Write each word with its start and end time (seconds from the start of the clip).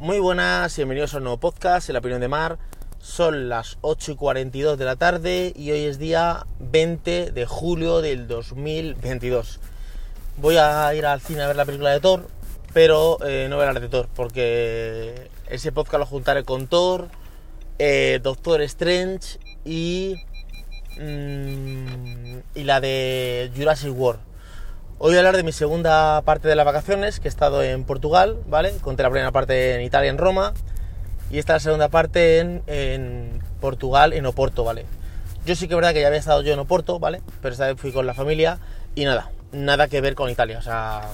Muy 0.00 0.18
buenas, 0.18 0.74
bienvenidos 0.76 1.12
a 1.12 1.18
un 1.18 1.24
nuevo 1.24 1.36
podcast, 1.36 1.90
en 1.90 1.92
la 1.92 1.98
opinión 1.98 2.22
de 2.22 2.28
Mar. 2.28 2.56
Son 3.00 3.50
las 3.50 3.76
8 3.82 4.12
y 4.12 4.16
42 4.16 4.78
de 4.78 4.84
la 4.86 4.96
tarde 4.96 5.52
y 5.54 5.72
hoy 5.72 5.84
es 5.84 5.98
día 5.98 6.46
20 6.58 7.32
de 7.32 7.44
julio 7.44 8.00
del 8.00 8.26
2022. 8.26 9.60
Voy 10.38 10.56
a 10.56 10.94
ir 10.94 11.04
al 11.04 11.20
cine 11.20 11.42
a 11.42 11.48
ver 11.48 11.56
la 11.56 11.66
película 11.66 11.90
de 11.90 12.00
Thor, 12.00 12.28
pero 12.72 13.18
eh, 13.26 13.48
no 13.50 13.56
voy 13.56 13.78
de 13.78 13.88
Thor, 13.90 14.08
porque 14.16 15.28
ese 15.50 15.70
podcast 15.70 15.98
lo 15.98 16.06
juntaré 16.06 16.44
con 16.44 16.66
Thor, 16.66 17.08
eh, 17.78 18.20
Doctor 18.22 18.62
Strange 18.62 19.38
y, 19.66 20.14
mm, 20.98 22.38
y 22.54 22.64
la 22.64 22.80
de 22.80 23.52
Jurassic 23.54 23.92
World. 23.94 24.29
Hoy 25.02 25.12
voy 25.12 25.16
a 25.16 25.20
hablar 25.20 25.38
de 25.38 25.44
mi 25.44 25.52
segunda 25.52 26.20
parte 26.26 26.46
de 26.46 26.54
las 26.54 26.66
vacaciones, 26.66 27.20
que 27.20 27.28
he 27.28 27.30
estado 27.30 27.62
en 27.62 27.84
Portugal, 27.84 28.36
¿vale? 28.46 28.76
Conté 28.82 29.02
la 29.02 29.08
primera 29.08 29.32
parte 29.32 29.74
en 29.74 29.80
Italia, 29.80 30.10
en 30.10 30.18
Roma, 30.18 30.52
y 31.30 31.38
esta 31.38 31.56
es 31.56 31.62
la 31.62 31.70
segunda 31.70 31.88
parte 31.88 32.38
en, 32.38 33.40
Portugal, 33.62 34.12
en 34.12 34.26
Oporto, 34.26 34.62
¿vale? 34.62 34.84
Yo 35.46 35.56
sí 35.56 35.68
que 35.68 35.72
es 35.72 35.76
verdad 35.76 35.94
que 35.94 36.02
ya 36.02 36.08
había 36.08 36.18
estado 36.18 36.42
yo 36.42 36.52
en 36.52 36.58
Oporto, 36.58 36.98
¿vale? 36.98 37.22
Pero 37.40 37.50
esta 37.50 37.66
vez 37.66 37.80
fui 37.80 37.92
con 37.92 38.04
la 38.06 38.12
familia 38.12 38.58
y 38.94 39.06
nada, 39.06 39.30
nada 39.52 39.88
que 39.88 40.02
ver 40.02 40.14
con 40.14 40.28
Italia, 40.28 40.58
o 40.58 40.62
sea, 40.62 41.08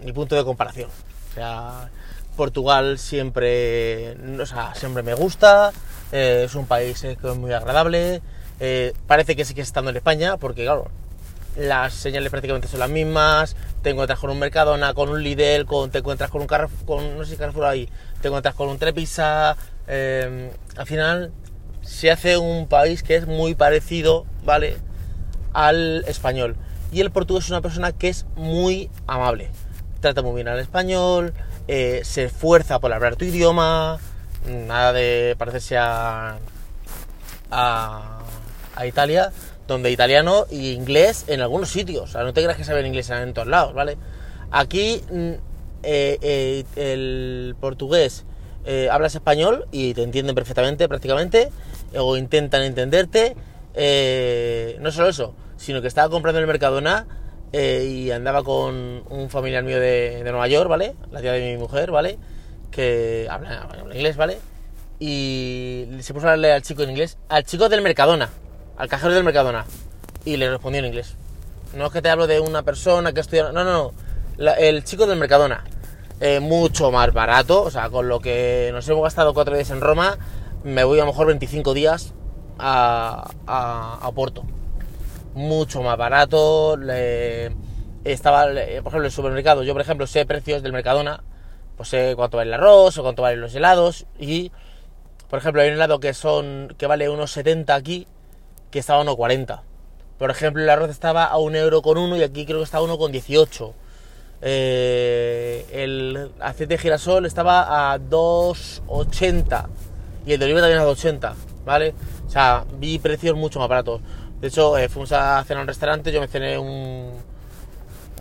mm, 0.00 0.04
ni 0.06 0.12
punto 0.12 0.36
de 0.36 0.44
comparación. 0.44 0.88
O 1.32 1.34
sea, 1.34 1.90
Portugal 2.36 3.00
siempre, 3.00 4.16
o 4.40 4.46
sea, 4.46 4.72
siempre 4.76 5.02
me 5.02 5.14
gusta, 5.14 5.72
eh, 6.12 6.44
es 6.46 6.54
un 6.54 6.66
país 6.66 7.02
eh, 7.02 7.18
que 7.20 7.28
es 7.28 7.36
muy 7.36 7.52
agradable, 7.52 8.22
eh, 8.60 8.92
parece 9.08 9.34
que 9.34 9.44
sí 9.44 9.52
que 9.52 9.62
estando 9.62 9.90
en 9.90 9.96
España, 9.96 10.36
porque 10.36 10.62
claro, 10.62 10.92
las 11.58 11.92
señales 11.92 12.30
prácticamente 12.30 12.68
son 12.68 12.78
las 12.78 12.88
mismas, 12.88 13.56
te 13.82 13.90
encuentras 13.90 14.20
con 14.20 14.30
un 14.30 14.38
Mercadona, 14.38 14.94
con 14.94 15.08
un 15.08 15.22
Lidl, 15.22 15.66
con, 15.66 15.90
te 15.90 15.98
encuentras 15.98 16.30
con 16.30 16.40
un 16.40 16.46
Carrefour, 16.46 16.86
con, 16.86 17.18
no 17.18 17.24
sé 17.24 17.32
si 17.32 17.36
Carrefour 17.36 17.64
ahí, 17.64 17.88
te 18.22 18.28
encuentras 18.28 18.54
con 18.54 18.68
un 18.68 18.78
Trepisa, 18.78 19.56
eh, 19.88 20.52
al 20.76 20.86
final 20.86 21.32
se 21.82 22.12
hace 22.12 22.38
un 22.38 22.68
país 22.68 23.02
que 23.02 23.16
es 23.16 23.26
muy 23.26 23.56
parecido, 23.56 24.24
¿vale? 24.44 24.76
Al 25.52 26.04
español. 26.06 26.56
Y 26.92 27.00
el 27.00 27.10
portugués 27.10 27.44
es 27.44 27.50
una 27.50 27.60
persona 27.60 27.90
que 27.90 28.08
es 28.08 28.24
muy 28.36 28.88
amable, 29.08 29.50
trata 30.00 30.22
muy 30.22 30.36
bien 30.36 30.48
al 30.48 30.60
español, 30.60 31.34
eh, 31.66 32.02
se 32.04 32.26
esfuerza 32.26 32.78
por 32.78 32.92
hablar 32.92 33.16
tu 33.16 33.24
idioma, 33.24 33.98
nada 34.46 34.92
de 34.92 35.34
parecerse 35.36 35.76
a, 35.76 36.38
a, 37.50 38.20
a 38.76 38.86
Italia, 38.86 39.32
donde 39.68 39.92
italiano 39.92 40.46
y 40.50 40.72
inglés 40.72 41.26
en 41.28 41.40
algunos 41.40 41.68
sitios. 41.68 42.02
O 42.02 42.06
sea, 42.08 42.24
no 42.24 42.32
te 42.32 42.42
creas 42.42 42.56
que 42.56 42.64
saben 42.64 42.86
inglés 42.86 43.08
en 43.10 43.32
todos 43.32 43.46
lados, 43.46 43.74
¿vale? 43.74 43.96
Aquí 44.50 45.00
mm, 45.12 45.32
eh, 45.84 46.18
eh, 46.20 46.64
el 46.74 47.54
portugués 47.60 48.24
eh, 48.70 48.88
hablas 48.90 49.14
español 49.14 49.66
y 49.70 49.94
te 49.94 50.02
entienden 50.02 50.34
perfectamente, 50.34 50.88
prácticamente, 50.88 51.50
o 51.96 52.16
intentan 52.16 52.62
entenderte. 52.62 53.34
Eh, 53.72 54.76
no 54.80 54.90
solo 54.90 55.08
eso, 55.08 55.34
sino 55.56 55.80
que 55.80 55.88
estaba 55.88 56.10
comprando 56.10 56.38
en 56.38 56.42
el 56.42 56.48
Mercadona 56.48 57.06
eh, 57.52 57.88
y 57.90 58.10
andaba 58.10 58.42
con 58.42 59.04
un 59.08 59.30
familiar 59.30 59.62
mío 59.64 59.80
de, 59.80 60.22
de 60.22 60.30
Nueva 60.30 60.48
York, 60.48 60.68
¿vale? 60.68 60.96
La 61.10 61.20
tía 61.20 61.32
de 61.32 61.52
mi 61.52 61.56
mujer, 61.56 61.90
¿vale? 61.90 62.18
Que 62.70 63.26
habla, 63.30 63.62
habla 63.62 63.94
inglés, 63.94 64.16
¿vale? 64.16 64.38
Y 64.98 65.86
se 66.00 66.12
puso 66.12 66.26
a 66.26 66.32
hablarle 66.32 66.52
al 66.52 66.62
chico 66.62 66.82
en 66.82 66.90
inglés, 66.90 67.16
al 67.28 67.44
chico 67.44 67.68
del 67.68 67.80
Mercadona, 67.80 68.28
al 68.78 68.88
cajero 68.88 69.12
del 69.12 69.24
Mercadona, 69.24 69.66
y 70.24 70.38
le 70.38 70.48
respondió 70.48 70.78
en 70.78 70.86
inglés. 70.86 71.16
No 71.74 71.86
es 71.86 71.92
que 71.92 72.00
te 72.00 72.08
hablo 72.08 72.26
de 72.26 72.40
una 72.40 72.62
persona 72.62 73.12
que 73.12 73.20
estudia, 73.20 73.52
no, 73.52 73.64
no, 73.64 73.92
no, 74.38 74.52
el 74.54 74.84
chico 74.84 75.06
del 75.06 75.18
Mercadona, 75.18 75.64
eh, 76.20 76.40
mucho 76.40 76.90
más 76.90 77.12
barato, 77.12 77.62
o 77.62 77.70
sea, 77.70 77.90
con 77.90 78.08
lo 78.08 78.20
que 78.20 78.70
nos 78.72 78.88
hemos 78.88 79.02
gastado 79.02 79.34
cuatro 79.34 79.54
días 79.54 79.70
en 79.70 79.82
Roma, 79.82 80.16
me 80.64 80.84
voy 80.84 80.98
a 80.98 81.02
lo 81.02 81.08
mejor 81.08 81.26
25 81.26 81.74
días 81.74 82.14
a, 82.58 83.30
a, 83.46 83.98
a 84.00 84.12
Porto 84.12 84.44
mucho 85.38 85.82
más 85.82 85.96
barato. 85.96 86.78
estaba, 88.04 88.44
por 88.44 88.56
ejemplo, 88.56 89.04
el 89.04 89.10
supermercado. 89.10 89.62
Yo, 89.62 89.72
por 89.72 89.82
ejemplo, 89.82 90.06
sé 90.06 90.26
precios 90.26 90.62
del 90.62 90.72
Mercadona. 90.72 91.22
Pues 91.76 91.90
sé 91.90 92.14
cuánto 92.16 92.36
vale 92.36 92.48
el 92.48 92.54
arroz 92.54 92.98
o 92.98 93.02
cuánto 93.02 93.22
valen 93.22 93.40
los 93.40 93.54
helados. 93.54 94.06
Y, 94.18 94.52
por 95.30 95.38
ejemplo, 95.38 95.62
hay 95.62 95.68
un 95.68 95.74
helado 95.74 96.00
que 96.00 96.12
son 96.12 96.74
que 96.76 96.86
vale 96.86 97.08
unos 97.08 97.30
70 97.30 97.74
aquí, 97.74 98.06
que 98.70 98.78
estaba 98.78 99.02
a 99.02 99.04
1,40. 99.04 99.62
Por 100.18 100.30
ejemplo, 100.30 100.62
el 100.62 100.68
arroz 100.68 100.90
estaba 100.90 101.24
a 101.24 101.38
un 101.38 101.54
euro 101.54 101.80
con 101.82 101.96
uno 101.96 102.16
y 102.16 102.22
aquí 102.22 102.44
creo 102.44 102.58
que 102.58 102.64
está 102.64 102.78
a 102.78 102.82
1,18. 102.82 103.72
Eh, 104.40 105.66
el 105.72 106.30
aceite 106.40 106.74
de 106.74 106.78
girasol 106.78 107.26
estaba 107.26 107.92
a 107.92 107.98
2,80 107.98 109.66
y 110.26 110.32
el 110.32 110.38
de 110.38 110.44
oliva 110.44 110.60
también 110.60 110.80
a 110.80 110.84
2,80, 110.84 111.34
¿vale? 111.64 111.94
O 112.26 112.30
sea, 112.30 112.64
vi 112.78 112.98
precios 112.98 113.36
mucho 113.36 113.58
más 113.58 113.68
baratos. 113.68 114.00
De 114.40 114.48
hecho, 114.48 114.78
eh, 114.78 114.88
fuimos 114.88 115.10
a 115.12 115.42
cenar 115.44 115.60
a 115.60 115.62
un 115.62 115.68
restaurante, 115.68 116.12
yo 116.12 116.20
me 116.20 116.28
cené 116.28 116.58
un, 116.58 117.12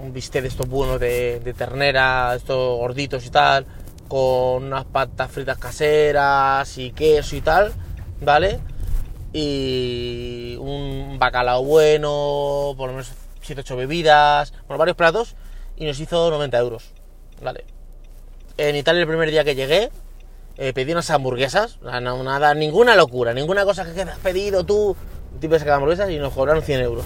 un 0.02 0.14
bistec 0.14 0.42
de 0.42 0.48
estos 0.48 0.68
buenos 0.68 1.00
de, 1.00 1.40
de 1.40 1.54
ternera, 1.54 2.34
estos 2.36 2.78
gorditos 2.78 3.26
y 3.26 3.30
tal, 3.30 3.66
con 4.08 4.64
unas 4.64 4.86
patas 4.86 5.32
fritas 5.32 5.58
caseras 5.58 6.78
y 6.78 6.92
queso 6.92 7.36
y 7.36 7.42
tal, 7.42 7.74
¿vale? 8.22 8.60
Y 9.34 10.56
un 10.60 11.18
bacalao 11.20 11.64
bueno, 11.64 12.74
por 12.78 12.88
lo 12.90 12.94
menos 12.94 13.12
7-8 13.46 13.76
bebidas, 13.76 14.54
bueno, 14.68 14.78
varios 14.78 14.98
platos, 14.98 15.36
y 15.76 15.86
nos 15.86 16.00
hizo 16.00 16.30
90 16.30 16.58
euros, 16.58 16.92
¿vale? 17.42 17.66
En 18.58 18.76
Italia 18.76 19.02
el 19.02 19.08
primer 19.08 19.30
día 19.30 19.44
que 19.44 19.56
llegué, 19.56 19.92
eh, 20.58 20.74
pedí 20.74 20.92
unas 20.92 21.10
hamburguesas, 21.12 21.80
no, 21.82 22.24
nada, 22.24 22.54
ninguna 22.54 22.96
locura, 22.96 23.34
ninguna 23.34 23.66
cosa 23.66 23.86
que 23.94 24.02
has 24.02 24.18
pedido 24.20 24.64
tú, 24.66 24.96
tipo 25.40 25.58
de 25.58 25.72
hamburguesas, 25.72 26.10
y 26.10 26.18
nos 26.18 26.34
cobraron 26.34 26.64
100 26.64 26.82
euros. 26.82 27.06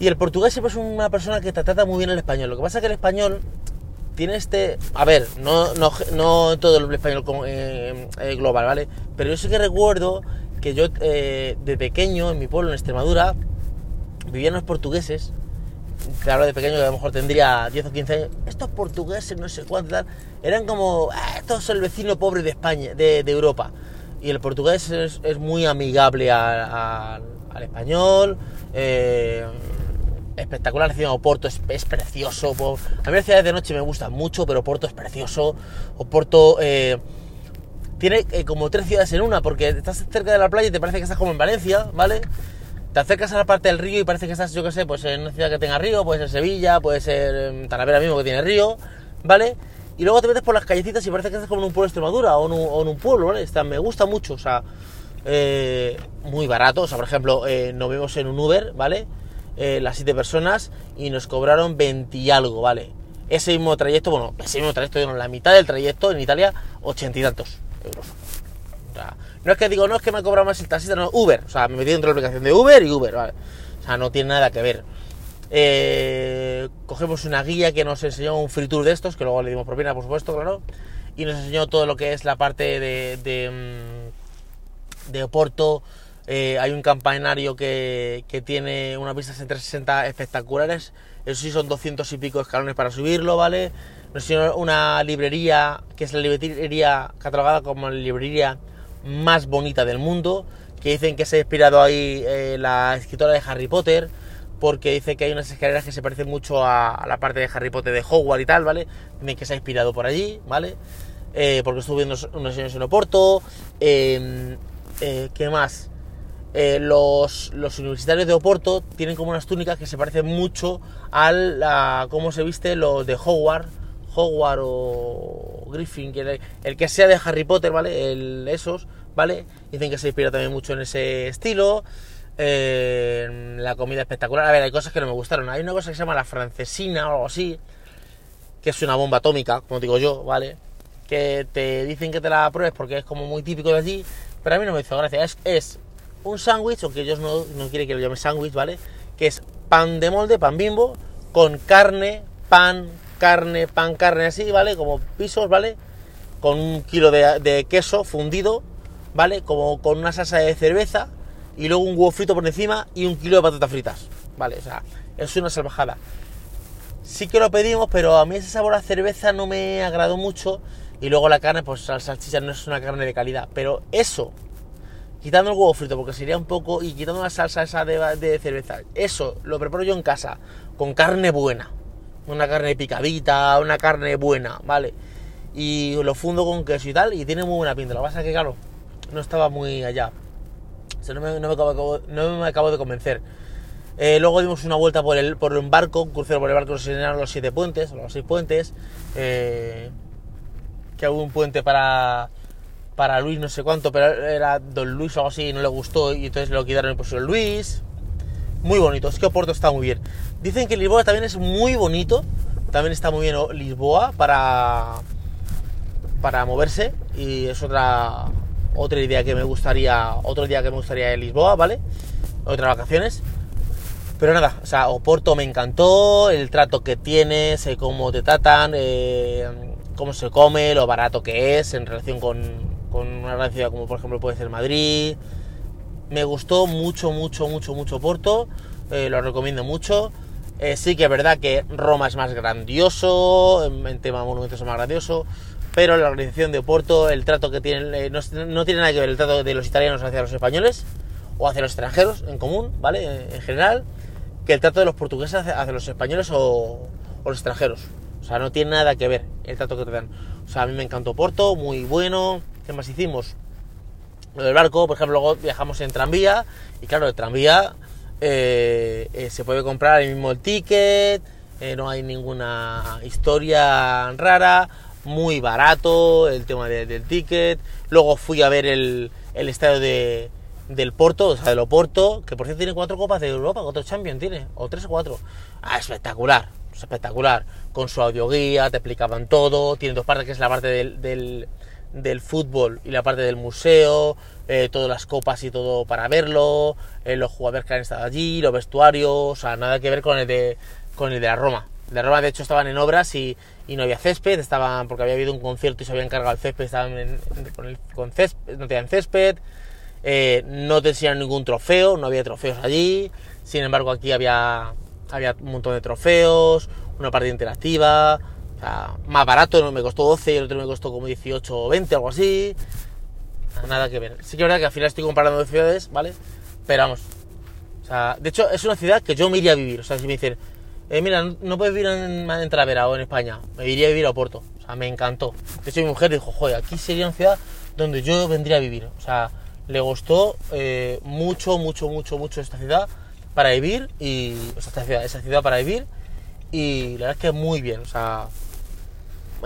Y 0.00 0.08
el 0.08 0.16
portugués 0.16 0.52
siempre 0.52 0.70
es 0.70 0.76
una 0.76 1.08
persona 1.08 1.40
que 1.40 1.52
te 1.52 1.62
trata 1.62 1.84
muy 1.84 1.98
bien 1.98 2.10
el 2.10 2.18
español. 2.18 2.50
Lo 2.50 2.56
que 2.56 2.62
pasa 2.62 2.78
es 2.78 2.82
que 2.82 2.86
el 2.86 2.92
español 2.92 3.40
tiene 4.14 4.36
este... 4.36 4.78
A 4.94 5.04
ver, 5.04 5.26
no, 5.40 5.74
no, 5.74 5.90
no 6.12 6.58
todo 6.58 6.78
el 6.78 6.92
español 6.94 7.24
como, 7.24 7.46
eh, 7.46 8.08
eh, 8.20 8.34
global, 8.36 8.64
¿vale? 8.66 8.88
Pero 9.16 9.30
yo 9.30 9.36
sí 9.36 9.48
que 9.48 9.58
recuerdo 9.58 10.22
que 10.60 10.74
yo 10.74 10.86
eh, 11.00 11.56
de 11.64 11.76
pequeño, 11.76 12.30
en 12.30 12.38
mi 12.38 12.46
pueblo, 12.46 12.70
en 12.70 12.74
Extremadura, 12.74 13.34
vivían 14.30 14.54
los 14.54 14.62
portugueses. 14.62 15.32
Te 16.24 16.30
hablo 16.30 16.46
de 16.46 16.54
pequeño, 16.54 16.76
que 16.76 16.82
a 16.82 16.86
lo 16.86 16.92
mejor 16.92 17.12
tendría 17.12 17.68
10 17.70 17.86
o 17.86 17.92
15 17.92 18.14
años. 18.14 18.28
Estos 18.46 18.68
portugueses, 18.70 19.38
no 19.38 19.48
sé 19.48 19.64
cuánto, 19.64 19.96
eran 20.42 20.66
como... 20.66 21.08
"Ah, 21.12 21.38
estos 21.38 21.68
el 21.70 21.80
vecino 21.80 22.16
pobre 22.18 22.42
de 22.42 22.50
España, 22.50 22.94
de, 22.94 23.22
de 23.24 23.32
Europa. 23.32 23.70
Y 24.22 24.30
el 24.30 24.40
portugués 24.40 24.90
es, 24.90 25.20
es 25.22 25.38
muy 25.38 25.66
amigable 25.66 26.30
al 26.30 27.22
español. 27.62 28.38
eh, 28.72 29.44
espectacular. 30.36 30.90
Encima 30.90 31.12
Oporto 31.12 31.48
es, 31.48 31.60
es 31.68 31.84
precioso. 31.84 32.54
A 33.04 33.10
mí 33.10 33.16
las 33.16 33.24
ciudades 33.24 33.44
de 33.44 33.52
noche 33.52 33.74
me 33.74 33.80
gustan 33.80 34.12
mucho, 34.12 34.46
pero 34.46 34.60
Oporto 34.60 34.86
es 34.86 34.92
precioso. 34.92 35.56
Oporto 35.96 36.56
eh, 36.60 36.98
tiene 37.98 38.26
eh, 38.32 38.44
como 38.44 38.70
tres 38.70 38.86
ciudades 38.86 39.12
en 39.12 39.22
una, 39.22 39.42
porque 39.42 39.68
estás 39.68 40.04
cerca 40.10 40.32
de 40.32 40.38
la 40.38 40.48
playa 40.48 40.68
y 40.68 40.70
te 40.70 40.80
parece 40.80 40.98
que 40.98 41.04
estás 41.04 41.18
como 41.18 41.30
en 41.30 41.38
Valencia, 41.38 41.90
¿vale? 41.94 42.20
Te 42.92 43.00
acercas 43.00 43.32
a 43.32 43.38
la 43.38 43.44
parte 43.44 43.68
del 43.68 43.78
río 43.78 44.00
y 44.00 44.04
parece 44.04 44.26
que 44.26 44.32
estás, 44.32 44.52
yo 44.52 44.62
qué 44.62 44.70
sé, 44.70 44.86
pues 44.86 45.04
en 45.04 45.22
una 45.22 45.32
ciudad 45.32 45.50
que 45.50 45.58
tenga 45.58 45.78
río, 45.78 46.04
puede 46.04 46.20
ser 46.20 46.30
Sevilla, 46.30 46.80
puede 46.80 47.00
ser 47.00 47.34
em, 47.34 47.68
Talavera 47.68 47.98
mismo 47.98 48.16
que 48.18 48.24
tiene 48.24 48.42
río, 48.42 48.76
¿vale? 49.24 49.56
Y 49.96 50.04
luego 50.04 50.20
te 50.20 50.28
metes 50.28 50.42
por 50.42 50.54
las 50.54 50.64
callecitas 50.64 51.04
y 51.06 51.10
parece 51.10 51.30
que 51.30 51.36
estás 51.36 51.48
como 51.48 51.60
en 51.62 51.68
un 51.68 51.72
pueblo 51.72 51.86
de 51.86 51.88
Extremadura 51.88 52.36
o 52.36 52.82
en 52.82 52.88
un, 52.88 52.96
pueblo, 52.96 53.26
¿vale? 53.26 53.46
Me 53.64 53.78
gusta 53.78 54.06
mucho, 54.06 54.34
o 54.34 54.38
sea, 54.38 54.62
eh, 55.24 55.96
muy 56.24 56.46
barato. 56.46 56.82
O 56.82 56.88
sea, 56.88 56.98
por 56.98 57.06
ejemplo, 57.06 57.42
nos 57.74 57.90
vimos 57.90 58.16
en 58.16 58.26
un 58.26 58.38
Uber, 58.38 58.72
¿vale? 58.74 59.06
Eh, 59.56 59.78
las 59.80 59.96
siete 59.96 60.14
personas 60.14 60.72
y 60.96 61.10
nos 61.10 61.26
cobraron 61.26 61.76
20 61.76 62.16
y 62.16 62.30
algo, 62.30 62.60
¿vale? 62.60 62.90
Ese 63.28 63.52
mismo 63.52 63.76
trayecto, 63.76 64.10
bueno, 64.10 64.34
ese 64.38 64.58
mismo 64.58 64.72
trayecto, 64.72 64.98
digo, 64.98 65.12
la 65.12 65.28
mitad 65.28 65.52
del 65.54 65.64
trayecto 65.64 66.10
en 66.10 66.20
Italia, 66.20 66.52
80 66.82 67.18
y 67.18 67.22
tantos 67.22 67.58
euros. 67.84 68.06
O 68.90 68.94
sea, 68.94 69.16
no 69.44 69.52
es 69.52 69.58
que 69.58 69.68
digo, 69.68 69.88
no 69.88 69.96
es 69.96 70.02
que 70.02 70.12
me 70.12 70.22
cobra 70.22 70.44
más 70.44 70.60
el 70.60 70.68
taxista, 70.68 70.96
no, 70.96 71.10
Uber. 71.12 71.42
O 71.46 71.48
sea, 71.48 71.68
me 71.68 71.76
metí 71.76 71.90
dentro 71.90 72.12
de 72.12 72.20
la 72.20 72.26
aplicación 72.28 72.44
de 72.44 72.52
Uber 72.52 72.82
y 72.82 72.90
Uber, 72.90 73.14
¿vale? 73.14 73.32
O 73.80 73.84
sea, 73.84 73.96
no 73.96 74.10
tiene 74.10 74.30
nada 74.30 74.50
que 74.50 74.62
ver. 74.62 74.84
Eh, 75.50 76.68
cogemos 76.86 77.24
una 77.24 77.42
guía 77.42 77.72
que 77.72 77.84
nos 77.84 78.02
enseñó 78.02 78.38
un 78.38 78.50
free 78.50 78.68
tour 78.68 78.84
de 78.84 78.92
estos, 78.92 79.16
que 79.16 79.24
luego 79.24 79.42
le 79.42 79.50
dimos 79.50 79.66
propina, 79.66 79.94
por 79.94 80.02
supuesto, 80.02 80.34
claro. 80.34 80.62
Y 81.16 81.24
nos 81.26 81.36
enseñó 81.36 81.66
todo 81.66 81.86
lo 81.86 81.96
que 81.96 82.12
es 82.12 82.24
la 82.24 82.36
parte 82.36 82.80
de, 82.80 83.18
de, 83.22 84.10
mm, 85.08 85.12
de 85.12 85.22
Oporto. 85.22 85.82
Eh, 86.26 86.58
hay 86.58 86.70
un 86.72 86.80
campanario 86.80 87.54
que, 87.54 88.24
que 88.28 88.40
tiene 88.40 88.96
unas 88.96 89.14
vistas 89.14 89.40
en 89.40 89.48
360 89.48 90.06
espectaculares. 90.06 90.92
Eso 91.26 91.40
sí, 91.40 91.50
son 91.50 91.68
200 91.68 92.10
y 92.12 92.18
pico 92.18 92.40
escalones 92.40 92.74
para 92.74 92.90
subirlo, 92.90 93.36
¿vale? 93.36 93.72
Una 94.56 95.02
librería, 95.02 95.82
que 95.96 96.04
es 96.04 96.12
la 96.12 96.20
librería 96.20 97.12
catalogada 97.18 97.62
como 97.62 97.90
la 97.90 97.96
librería 97.96 98.58
más 99.04 99.46
bonita 99.46 99.84
del 99.84 99.98
mundo, 99.98 100.46
que 100.80 100.90
dicen 100.90 101.16
que 101.16 101.26
se 101.26 101.36
ha 101.36 101.38
inspirado 101.40 101.82
ahí 101.82 102.22
eh, 102.26 102.56
la 102.58 102.94
escritora 102.96 103.32
de 103.32 103.42
Harry 103.44 103.66
Potter, 103.68 104.08
porque 104.60 104.92
dice 104.92 105.16
que 105.16 105.24
hay 105.24 105.32
unas 105.32 105.50
escaleras 105.50 105.84
que 105.84 105.92
se 105.92 106.00
parecen 106.00 106.28
mucho 106.28 106.64
a, 106.64 107.04
la 107.08 107.18
parte 107.18 107.40
de 107.40 107.50
Harry 107.52 107.70
Potter 107.70 107.92
de 107.92 108.04
Hogwarts 108.08 108.42
y 108.42 108.46
tal, 108.46 108.64
¿vale? 108.64 108.86
Dicen 109.20 109.36
que 109.36 109.44
se 109.46 109.54
ha 109.54 109.56
inspirado 109.56 109.92
por 109.92 110.06
allí, 110.06 110.40
¿vale? 110.46 110.76
Eh, 111.34 111.62
porque 111.64 111.80
estuve 111.80 112.04
viendo 112.04 112.16
unos 112.34 112.56
años 112.56 112.74
en 112.74 112.82
Oporto. 112.82 113.42
¿Qué 113.80 115.48
más? 115.50 115.90
Eh, 116.56 116.78
los, 116.80 117.52
los, 117.52 117.80
universitarios 117.80 118.28
de 118.28 118.32
Oporto 118.32 118.80
tienen 118.80 119.16
como 119.16 119.30
unas 119.32 119.44
túnicas 119.44 119.76
que 119.76 119.86
se 119.86 119.98
parecen 119.98 120.26
mucho 120.26 120.80
a, 121.10 121.32
la, 121.32 122.06
cómo 122.08 122.30
se 122.30 122.44
viste 122.44 122.76
los 122.76 123.04
de 123.04 123.16
Hogwarts, 123.16 123.68
Hogwarts 124.14 124.62
o 124.64 125.66
Griffin, 125.72 126.12
el, 126.62 126.76
que 126.76 126.88
sea 126.88 127.08
de 127.08 127.18
Harry 127.24 127.42
Potter, 127.42 127.72
¿vale? 127.72 128.12
El, 128.12 128.46
esos, 128.46 128.86
¿vale? 129.16 129.46
Dicen 129.72 129.90
que 129.90 129.98
se 129.98 130.08
inspira 130.08 130.30
también 130.30 130.52
mucho 130.52 130.74
en 130.74 130.82
ese 130.82 131.26
estilo. 131.26 131.82
Eh, 132.38 133.56
la 133.58 133.74
comida 133.74 134.02
espectacular. 134.02 134.46
A 134.46 134.52
ver, 134.52 134.62
hay 134.62 134.70
cosas 134.70 134.92
que 134.92 135.00
no 135.00 135.06
me 135.06 135.12
gustaron. 135.12 135.48
Hay 135.48 135.60
una 135.60 135.72
cosa 135.72 135.90
que 135.90 135.96
se 135.96 136.00
llama 136.00 136.14
la 136.14 136.24
francesina 136.24 137.08
o 137.08 137.12
algo 137.12 137.26
así, 137.26 137.58
que 138.62 138.70
es 138.70 138.82
una 138.82 138.94
bomba 138.94 139.18
atómica, 139.18 139.60
como 139.60 139.80
digo 139.80 139.98
yo, 139.98 140.22
¿vale? 140.22 140.56
Que 141.08 141.48
te 141.52 141.84
dicen 141.84 142.12
que 142.12 142.20
te 142.20 142.30
la 142.30 142.48
pruebes 142.52 142.72
porque 142.76 142.98
es 142.98 143.04
como 143.04 143.26
muy 143.26 143.42
típico 143.42 143.70
de 143.70 143.78
allí, 143.78 144.04
pero 144.44 144.54
a 144.54 144.58
mí 144.60 144.66
no 144.66 144.72
me 144.72 144.80
hizo 144.80 144.96
gracia. 144.96 145.24
Es 145.44 145.80
un 146.24 146.38
sándwich, 146.38 146.82
aunque 146.82 147.02
ellos 147.02 147.20
no, 147.20 147.44
no 147.56 147.68
quieren 147.68 147.86
que 147.86 147.94
lo 147.94 148.00
llame 148.00 148.16
sándwich, 148.16 148.52
¿vale? 148.52 148.78
Que 149.16 149.26
es 149.26 149.42
pan 149.68 150.00
de 150.00 150.10
molde, 150.10 150.38
pan 150.38 150.56
bimbo, 150.56 150.94
con 151.32 151.58
carne, 151.58 152.22
pan, 152.48 152.88
carne, 153.18 153.68
pan, 153.68 153.94
carne, 153.94 154.26
así, 154.26 154.50
¿vale? 154.50 154.76
Como 154.76 154.98
pisos, 155.18 155.48
¿vale? 155.48 155.76
Con 156.40 156.58
un 156.58 156.82
kilo 156.82 157.10
de, 157.10 157.66
queso 157.68 158.04
fundido, 158.04 158.62
¿vale? 159.14 159.42
Como 159.42 159.80
con 159.80 159.98
una 159.98 160.12
salsa 160.12 160.38
de 160.38 160.54
cerveza 160.54 161.08
y 161.56 161.68
luego 161.68 161.84
un 161.84 161.96
huevo 161.96 162.10
frito 162.10 162.34
por 162.34 162.46
encima 162.46 162.88
y 162.94 163.06
un 163.06 163.16
kilo 163.16 163.36
de 163.36 163.42
patatas 163.42 163.70
fritas, 163.70 164.08
¿vale? 164.36 164.56
O 164.58 164.62
sea, 164.62 164.82
es 165.16 165.36
una 165.36 165.50
salvajada. 165.50 165.96
Sí 167.02 167.28
que 167.28 167.38
lo 167.38 167.50
pedimos, 167.50 167.88
pero 167.90 168.16
a 168.16 168.26
mí 168.26 168.36
ese 168.36 168.48
sabor 168.48 168.74
a 168.74 168.80
cerveza 168.80 169.32
no 169.32 169.46
me 169.46 169.82
agradó 169.82 170.16
mucho 170.16 170.60
y 171.00 171.10
luego 171.10 171.28
la 171.28 171.38
carne, 171.38 171.62
pues 171.62 171.86
la 171.88 172.00
salchicha 172.00 172.40
no 172.40 172.52
es 172.52 172.66
una 172.66 172.80
carne 172.80 173.04
de 173.04 173.12
calidad, 173.12 173.48
pero 173.52 173.82
eso 173.92 174.32
quitando 175.24 175.50
el 175.50 175.56
huevo 175.56 175.72
frito, 175.72 175.96
porque 175.96 176.12
sería 176.12 176.36
un 176.36 176.44
poco, 176.44 176.82
y 176.82 176.92
quitando 176.92 177.22
la 177.22 177.30
salsa 177.30 177.62
esa 177.62 177.86
de, 177.86 178.38
cerveza, 178.38 178.82
eso 178.94 179.36
lo 179.42 179.58
preparo 179.58 179.82
yo 179.82 179.94
en 179.94 180.02
casa, 180.02 180.36
con 180.76 180.92
carne 180.92 181.30
buena, 181.30 181.70
una 182.26 182.46
carne 182.46 182.76
picadita, 182.76 183.58
una 183.58 183.78
carne 183.78 184.16
buena, 184.16 184.60
¿vale? 184.64 184.92
Y 185.54 185.96
lo 186.02 186.14
fundo 186.14 186.44
con 186.44 186.62
queso 186.66 186.90
y 186.90 186.92
tal, 186.92 187.14
y 187.14 187.24
tiene 187.24 187.42
muy 187.42 187.56
buena 187.56 187.74
pinta. 187.74 187.94
Lo 187.94 188.00
que 188.00 188.04
pasa 188.08 188.20
es 188.20 188.26
que, 188.26 188.32
claro, 188.32 188.54
no 189.14 189.20
estaba 189.20 189.48
muy 189.48 189.82
allá. 189.82 190.12
O 191.00 191.02
sea, 191.02 191.14
no 191.14 191.22
me, 191.22 191.40
no 191.40 191.48
me, 191.48 191.54
acabo, 191.54 192.00
no 192.06 192.40
me 192.40 192.46
acabo 192.46 192.70
de 192.70 192.76
convencer. 192.76 193.22
Eh, 193.96 194.18
luego 194.20 194.42
dimos 194.42 194.62
una 194.64 194.74
vuelta 194.74 195.02
por, 195.02 195.16
el, 195.16 195.38
por 195.38 195.54
un 195.54 195.70
barco, 195.70 196.02
un 196.02 196.10
crucero 196.10 196.38
por 196.38 196.50
el 196.50 196.54
barco, 196.54 196.76
se 196.76 196.92
llenaron 196.92 197.18
los 197.18 197.30
siete 197.30 197.50
puentes, 197.50 197.92
los 197.92 198.12
seis 198.12 198.26
puentes. 198.28 198.74
Eh, 199.16 199.90
que 200.98 201.08
hubo 201.08 201.22
un 201.22 201.30
puente 201.30 201.62
para 201.62 202.28
para 202.96 203.20
Luis 203.20 203.38
no 203.40 203.48
sé 203.48 203.62
cuánto, 203.62 203.90
pero 203.92 204.06
era 204.06 204.58
Don 204.58 204.92
Luis 204.92 205.16
o 205.16 205.20
algo 205.20 205.28
así 205.28 205.48
y 205.48 205.52
no 205.52 205.62
le 205.62 205.68
gustó 205.68 206.14
y 206.14 206.26
entonces 206.26 206.50
lo 206.50 206.64
quitaron 206.64 206.92
y 206.92 206.94
pusieron 206.94 207.26
Luis. 207.26 207.82
Muy 208.62 208.78
bonito, 208.78 209.08
es 209.08 209.18
que 209.18 209.26
Oporto 209.26 209.52
está 209.52 209.70
muy 209.70 209.82
bien. 209.82 210.00
Dicen 210.42 210.68
que 210.68 210.76
Lisboa 210.76 211.04
también 211.04 211.24
es 211.24 211.36
muy 211.36 211.74
bonito, 211.74 212.24
también 212.70 212.92
está 212.92 213.10
muy 213.10 213.22
bien 213.22 213.36
Lisboa 213.52 214.12
para, 214.16 214.94
para 216.22 216.44
moverse 216.46 216.94
y 217.16 217.46
es 217.46 217.62
otra, 217.62 218.26
otra 218.74 219.00
idea 219.00 219.24
que 219.24 219.34
me 219.34 219.42
gustaría, 219.42 220.14
otro 220.22 220.46
día 220.46 220.62
que 220.62 220.70
me 220.70 220.76
gustaría 220.76 221.12
en 221.12 221.20
Lisboa, 221.20 221.56
¿vale? 221.56 221.80
Otras 222.44 222.76
vacaciones. 222.76 223.22
Pero 224.18 224.32
nada, 224.32 224.56
o 224.62 224.66
sea, 224.66 224.88
Oporto 224.88 225.34
me 225.34 225.42
encantó, 225.42 226.30
el 226.30 226.48
trato 226.48 226.82
que 226.84 226.96
tienes, 226.96 227.68
cómo 227.78 228.12
te 228.12 228.22
tratan, 228.22 228.72
eh, 228.74 229.46
cómo 229.96 230.12
se 230.14 230.30
come, 230.30 230.74
lo 230.74 230.86
barato 230.86 231.22
que 231.22 231.58
es 231.58 231.74
en 231.74 231.84
relación 231.84 232.20
con, 232.20 232.73
con 232.94 233.08
una 233.08 233.34
gran 233.34 233.52
ciudad 233.52 233.72
como 233.72 233.88
por 233.88 233.98
ejemplo 233.98 234.20
puede 234.20 234.36
ser 234.36 234.48
Madrid. 234.50 235.16
Me 236.10 236.22
gustó 236.22 236.68
mucho, 236.68 237.10
mucho, 237.10 237.48
mucho, 237.48 237.74
mucho 237.74 237.98
Porto, 237.98 238.46
eh, 238.92 239.10
lo 239.10 239.20
recomiendo 239.20 239.64
mucho. 239.64 240.12
Eh, 240.60 240.76
sí 240.76 240.94
que 240.94 241.02
es 241.02 241.10
verdad 241.10 241.38
que 241.38 241.64
Roma 241.68 242.06
es 242.06 242.14
más 242.14 242.32
grandioso, 242.34 243.64
en, 243.64 243.98
tema 243.98 244.20
de 244.20 244.26
monumentos 244.26 244.60
es 244.60 244.64
más 244.64 244.76
grandioso, 244.76 245.26
pero 245.74 245.96
la 245.96 246.08
organización 246.08 246.52
de 246.52 246.62
Porto, 246.62 247.10
el 247.10 247.24
trato 247.24 247.50
que 247.50 247.60
tienen, 247.60 247.92
eh, 247.96 248.10
no, 248.10 248.64
tiene 248.64 248.80
nada 248.80 248.92
que 248.92 249.00
ver 249.00 249.08
el 249.08 249.16
trato 249.16 249.42
de 249.42 249.54
los 249.54 249.66
italianos 249.66 250.00
hacia 250.04 250.22
los 250.22 250.32
españoles 250.32 250.86
o 251.36 251.48
hacia 251.48 251.62
los 251.62 251.72
extranjeros 251.72 252.22
en 252.28 252.38
común, 252.38 252.70
¿vale? 252.80 253.34
En, 253.34 253.42
general, 253.42 253.82
que 254.46 254.52
el 254.52 254.60
trato 254.60 254.78
de 254.78 254.86
los 254.86 254.94
portugueses 254.94 255.34
hacia, 255.34 255.72
los 255.72 255.88
españoles 255.88 256.30
o, 256.30 256.38
o, 257.24 257.28
los 257.28 257.38
extranjeros. 257.38 257.86
O 258.20 258.24
sea, 258.24 258.38
no 258.38 258.52
tiene 258.52 258.70
nada 258.70 258.94
que 258.94 259.08
ver 259.08 259.24
el 259.42 259.56
trato 259.56 259.76
que 259.76 259.84
te 259.84 259.90
dan. 259.90 260.08
O 260.46 260.48
sea, 260.48 260.62
a 260.62 260.66
mí 260.68 260.74
me 260.74 260.84
encantó 260.84 261.14
Porto, 261.14 261.56
muy 261.56 261.82
bueno, 261.82 262.40
¿Qué 262.66 262.72
más 262.72 262.88
hicimos? 262.88 263.36
Lo 264.34 264.42
del 264.42 264.54
barco, 264.54 264.86
por 264.86 264.96
ejemplo, 264.96 265.20
luego 265.20 265.36
viajamos 265.36 265.80
en 265.80 265.90
tranvía 265.90 266.44
y 266.80 266.86
claro, 266.86 267.06
el 267.06 267.14
tranvía 267.14 267.74
eh, 268.20 269.08
eh, 269.12 269.30
se 269.30 269.44
puede 269.44 269.62
comprar 269.62 270.02
el 270.02 270.14
mismo 270.14 270.34
ticket, 270.34 271.22
eh, 271.60 271.76
no 271.76 271.88
hay 271.90 272.02
ninguna 272.02 273.00
historia 273.04 274.10
rara, 274.12 274.68
muy 275.04 275.40
barato 275.40 276.28
el 276.28 276.46
tema 276.46 276.68
del 276.68 277.02
ticket. 277.04 277.60
Luego 277.90 278.16
fui 278.16 278.42
a 278.42 278.48
ver 278.48 278.64
el, 278.66 279.10
el 279.34 279.48
estadio 279.50 279.78
de, 279.78 280.30
del 280.68 280.92
Porto, 280.92 281.28
o 281.28 281.36
sea, 281.36 281.50
del 281.50 281.58
Oporto, 281.58 282.22
que 282.26 282.34
por 282.34 282.46
cierto 282.46 282.58
tiene 282.58 282.72
cuatro 282.72 282.96
copas 282.96 283.20
de 283.20 283.28
Europa, 283.28 283.60
cuatro 283.62 283.82
Champions 283.82 284.18
tiene, 284.18 284.46
o 284.54 284.68
tres 284.68 284.86
o 284.86 284.88
cuatro. 284.88 285.18
Ah, 285.62 285.78
espectacular, 285.78 286.48
espectacular. 286.74 287.44
Con 287.72 287.88
su 287.88 288.00
audioguía, 288.00 288.70
te 288.70 288.78
explicaban 288.78 289.28
todo, 289.28 289.76
tiene 289.76 289.94
dos 289.94 290.06
partes, 290.06 290.26
que 290.26 290.32
es 290.32 290.38
la 290.38 290.48
parte 290.48 290.68
del 290.68 291.02
del 291.02 291.48
fútbol 292.20 292.80
y 292.84 292.90
la 292.90 293.02
parte 293.02 293.22
del 293.22 293.36
museo, 293.36 294.16
eh, 294.48 294.68
todas 294.70 294.88
las 294.88 295.06
copas 295.06 295.42
y 295.44 295.50
todo 295.50 295.84
para 295.84 296.08
verlo, 296.08 296.76
eh, 297.04 297.16
los 297.16 297.30
jugadores 297.30 297.64
que 297.64 297.74
han 297.74 297.80
estado 297.80 298.04
allí, 298.04 298.40
los 298.40 298.52
vestuarios, 298.52 299.10
o 299.10 299.36
sea, 299.36 299.56
nada 299.56 299.80
que 299.80 299.90
ver 299.90 300.02
con 300.02 300.18
el 300.18 300.26
de, 300.26 300.58
con 300.96 301.12
el 301.12 301.20
de 301.20 301.26
la 301.26 301.36
Roma. 301.36 301.66
De 301.90 302.02
Roma, 302.02 302.20
de 302.20 302.28
hecho, 302.28 302.42
estaban 302.42 302.66
en 302.66 302.78
obras 302.78 303.14
y, 303.14 303.36
y, 303.68 303.76
no 303.76 303.84
había 303.84 303.98
césped, 303.98 304.38
estaban 304.38 304.88
porque 304.88 305.02
había 305.02 305.14
habido 305.14 305.32
un 305.32 305.40
concierto 305.40 305.82
y 305.82 305.86
se 305.86 305.92
habían 305.92 306.08
cargado 306.08 306.32
el 306.32 306.38
césped, 306.38 306.64
estaban 306.64 306.98
en, 306.98 307.18
con, 307.94 308.12
césped, 308.12 308.56
no 308.58 308.66
tenían 308.66 308.88
césped, 308.88 309.36
eh, 310.02 310.42
no 310.46 310.82
tenían 310.82 311.18
ningún 311.18 311.44
trofeo, 311.44 311.96
no 311.96 312.06
había 312.06 312.24
trofeos 312.24 312.58
allí, 312.62 313.10
sin 313.44 313.62
embargo, 313.62 313.90
aquí 313.90 314.12
había, 314.12 314.74
había 315.10 315.36
un 315.40 315.52
montón 315.52 315.74
de 315.74 315.80
trofeos, 315.80 316.68
una 316.98 317.10
parte 317.10 317.28
interactiva, 317.28 318.18
más 319.06 319.26
barato, 319.26 319.60
no 319.62 319.72
me 319.72 319.82
costó 319.82 320.04
12 320.04 320.32
y 320.32 320.36
el 320.36 320.44
otro 320.44 320.58
me 320.58 320.64
costó 320.64 320.92
como 320.92 321.06
18 321.06 321.56
o 321.56 321.68
20, 321.68 321.94
algo 321.94 322.08
así. 322.08 322.54
Nada 323.68 323.88
que 323.88 323.98
ver. 323.98 324.18
Sí 324.22 324.36
que 324.36 324.42
es 324.42 324.48
verdad 324.48 324.58
que 324.58 324.66
al 324.66 324.72
final 324.72 324.88
estoy 324.88 325.04
comparando 325.04 325.38
de 325.38 325.46
ciudades, 325.46 325.90
¿vale? 325.92 326.12
Pero 326.66 326.82
vamos. 326.82 327.00
O 327.82 327.86
sea, 327.86 328.16
de 328.20 328.28
hecho, 328.28 328.48
es 328.50 328.64
una 328.64 328.76
ciudad 328.76 329.02
que 329.02 329.14
yo 329.14 329.30
me 329.30 329.38
iría 329.38 329.52
a 329.52 329.54
vivir. 329.54 329.80
O 329.80 329.84
sea, 329.84 329.98
si 329.98 330.06
me 330.06 330.14
dicen, 330.14 330.36
eh, 330.90 331.02
mira, 331.02 331.22
no 331.22 331.58
puedes 331.58 331.74
vivir 331.74 331.88
en, 331.88 332.30
en 332.30 332.50
Travera 332.50 332.88
o 332.88 332.94
en 332.94 333.02
España, 333.02 333.40
me 333.56 333.68
iría 333.68 333.86
a 333.86 333.90
vivir 333.90 334.06
a 334.06 334.10
Oporto. 334.10 334.42
O 334.58 334.66
sea, 334.66 334.76
me 334.76 334.86
encantó. 334.86 335.34
De 335.64 335.70
hecho, 335.70 335.80
mi 335.80 335.86
mujer 335.86 336.10
dijo, 336.10 336.32
joder, 336.32 336.56
aquí 336.56 336.78
sería 336.78 337.06
una 337.06 337.14
ciudad 337.14 337.38
donde 337.76 338.02
yo 338.02 338.28
vendría 338.28 338.56
a 338.56 338.60
vivir. 338.60 338.88
O 338.96 339.00
sea, 339.00 339.30
le 339.68 339.80
gustó 339.80 340.36
eh, 340.52 340.98
mucho, 341.02 341.58
mucho, 341.58 341.88
mucho, 341.88 342.18
mucho 342.18 342.40
esta 342.40 342.58
ciudad 342.58 342.88
para 343.34 343.50
vivir 343.50 343.88
y. 343.98 344.34
O 344.56 344.60
sea, 344.60 344.68
esta 344.68 344.84
ciudad, 344.84 345.04
esa 345.04 345.20
ciudad 345.20 345.42
para 345.42 345.58
vivir. 345.58 345.86
Y 346.52 346.98
la 346.98 347.06
verdad 347.08 347.10
es 347.12 347.18
que 347.18 347.32
muy 347.32 347.60
bien. 347.60 347.80
O 347.80 347.86
sea, 347.86 348.28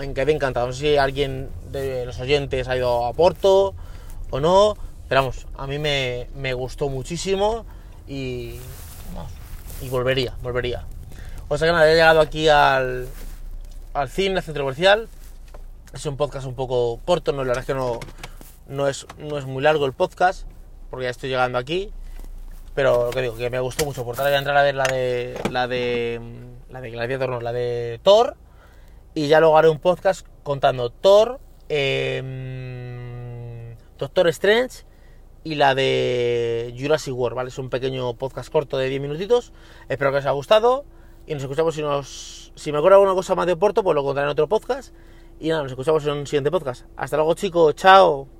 me 0.07 0.13
quedé 0.13 0.31
encantado. 0.31 0.67
No 0.67 0.73
sé 0.73 0.79
si 0.79 0.97
alguien 0.97 1.49
de 1.71 2.05
los 2.05 2.19
oyentes 2.19 2.67
ha 2.67 2.77
ido 2.77 3.05
a 3.05 3.13
Porto 3.13 3.73
o 4.29 4.39
no, 4.39 4.77
pero 5.07 5.21
vamos, 5.21 5.47
a 5.57 5.67
mí 5.67 5.77
me, 5.79 6.53
gustó 6.53 6.89
muchísimo 6.89 7.65
y, 8.07 8.59
y 9.81 9.89
volvería, 9.89 10.35
volvería. 10.41 10.85
O 11.47 11.57
sea 11.57 11.67
que 11.67 11.73
nada, 11.73 11.89
he 11.89 11.95
llegado 11.95 12.21
aquí 12.21 12.47
al, 12.47 13.07
al 13.93 14.09
cine, 14.09 14.37
al 14.37 14.43
centro 14.43 14.63
comercial. 14.63 15.07
Es 15.93 16.05
un 16.05 16.17
podcast 16.17 16.45
un 16.45 16.55
poco 16.55 16.99
corto, 17.05 17.31
no, 17.31 17.43
la 17.43 17.49
verdad 17.49 17.61
es 17.61 17.67
que 17.67 17.73
no, 17.73 17.99
no, 18.67 18.87
es, 18.87 19.07
no 19.17 19.37
es 19.37 19.45
muy 19.45 19.63
largo 19.63 19.85
el 19.85 19.93
podcast, 19.93 20.45
porque 20.89 21.05
ya 21.05 21.09
estoy 21.09 21.29
llegando 21.29 21.57
aquí. 21.57 21.91
Pero 22.75 23.05
lo 23.05 23.09
que 23.09 23.21
digo, 23.23 23.35
que 23.35 23.49
me 23.49 23.59
gustó 23.59 23.83
mucho. 23.83 24.05
Por 24.05 24.15
tanto, 24.15 24.29
voy 24.29 24.35
a 24.35 24.37
entrar 24.37 24.55
a 24.55 24.63
ver 24.63 24.75
la 24.75 24.85
de. 24.85 25.41
La 25.49 25.67
de. 25.67 26.21
La 26.69 26.81
de 26.81 26.91
Gladiator, 26.91 27.29
no, 27.29 27.41
la 27.41 27.51
de 27.51 27.99
Thor 28.03 28.37
y 29.13 29.27
ya 29.27 29.39
luego 29.39 29.57
haré 29.57 29.69
un 29.69 29.79
podcast 29.79 30.25
contando 30.43 30.89
Thor, 30.89 31.39
em, 31.69 33.75
Doctor 33.97 34.27
Strange 34.29 34.85
y 35.43 35.55
la 35.55 35.75
de 35.75 36.75
Jurassic 36.77 37.13
World, 37.13 37.35
¿vale? 37.35 37.49
Es 37.49 37.57
un 37.57 37.69
pequeño 37.69 38.13
podcast 38.15 38.51
corto 38.51 38.77
de 38.77 38.89
10 38.89 39.01
minutitos. 39.01 39.53
Espero 39.87 40.11
que 40.11 40.17
os 40.17 40.25
haya 40.25 40.31
gustado 40.31 40.85
y 41.27 41.33
nos 41.33 41.43
escuchamos 41.43 41.75
si 41.75 41.81
nos... 41.81 42.51
Si 42.55 42.71
me 42.71 42.77
acuerdo 42.77 42.97
alguna 42.97 43.13
cosa 43.13 43.35
más 43.35 43.47
de 43.47 43.55
Porto, 43.55 43.83
pues 43.83 43.95
lo 43.95 44.03
contaré 44.03 44.25
en 44.25 44.31
otro 44.31 44.49
podcast. 44.49 44.93
Y 45.39 45.49
nada, 45.49 45.63
nos 45.63 45.71
escuchamos 45.71 46.05
en 46.05 46.11
un 46.11 46.27
siguiente 46.27 46.51
podcast. 46.51 46.85
Hasta 46.97 47.15
luego 47.15 47.33
chicos, 47.35 47.75
chao. 47.75 48.38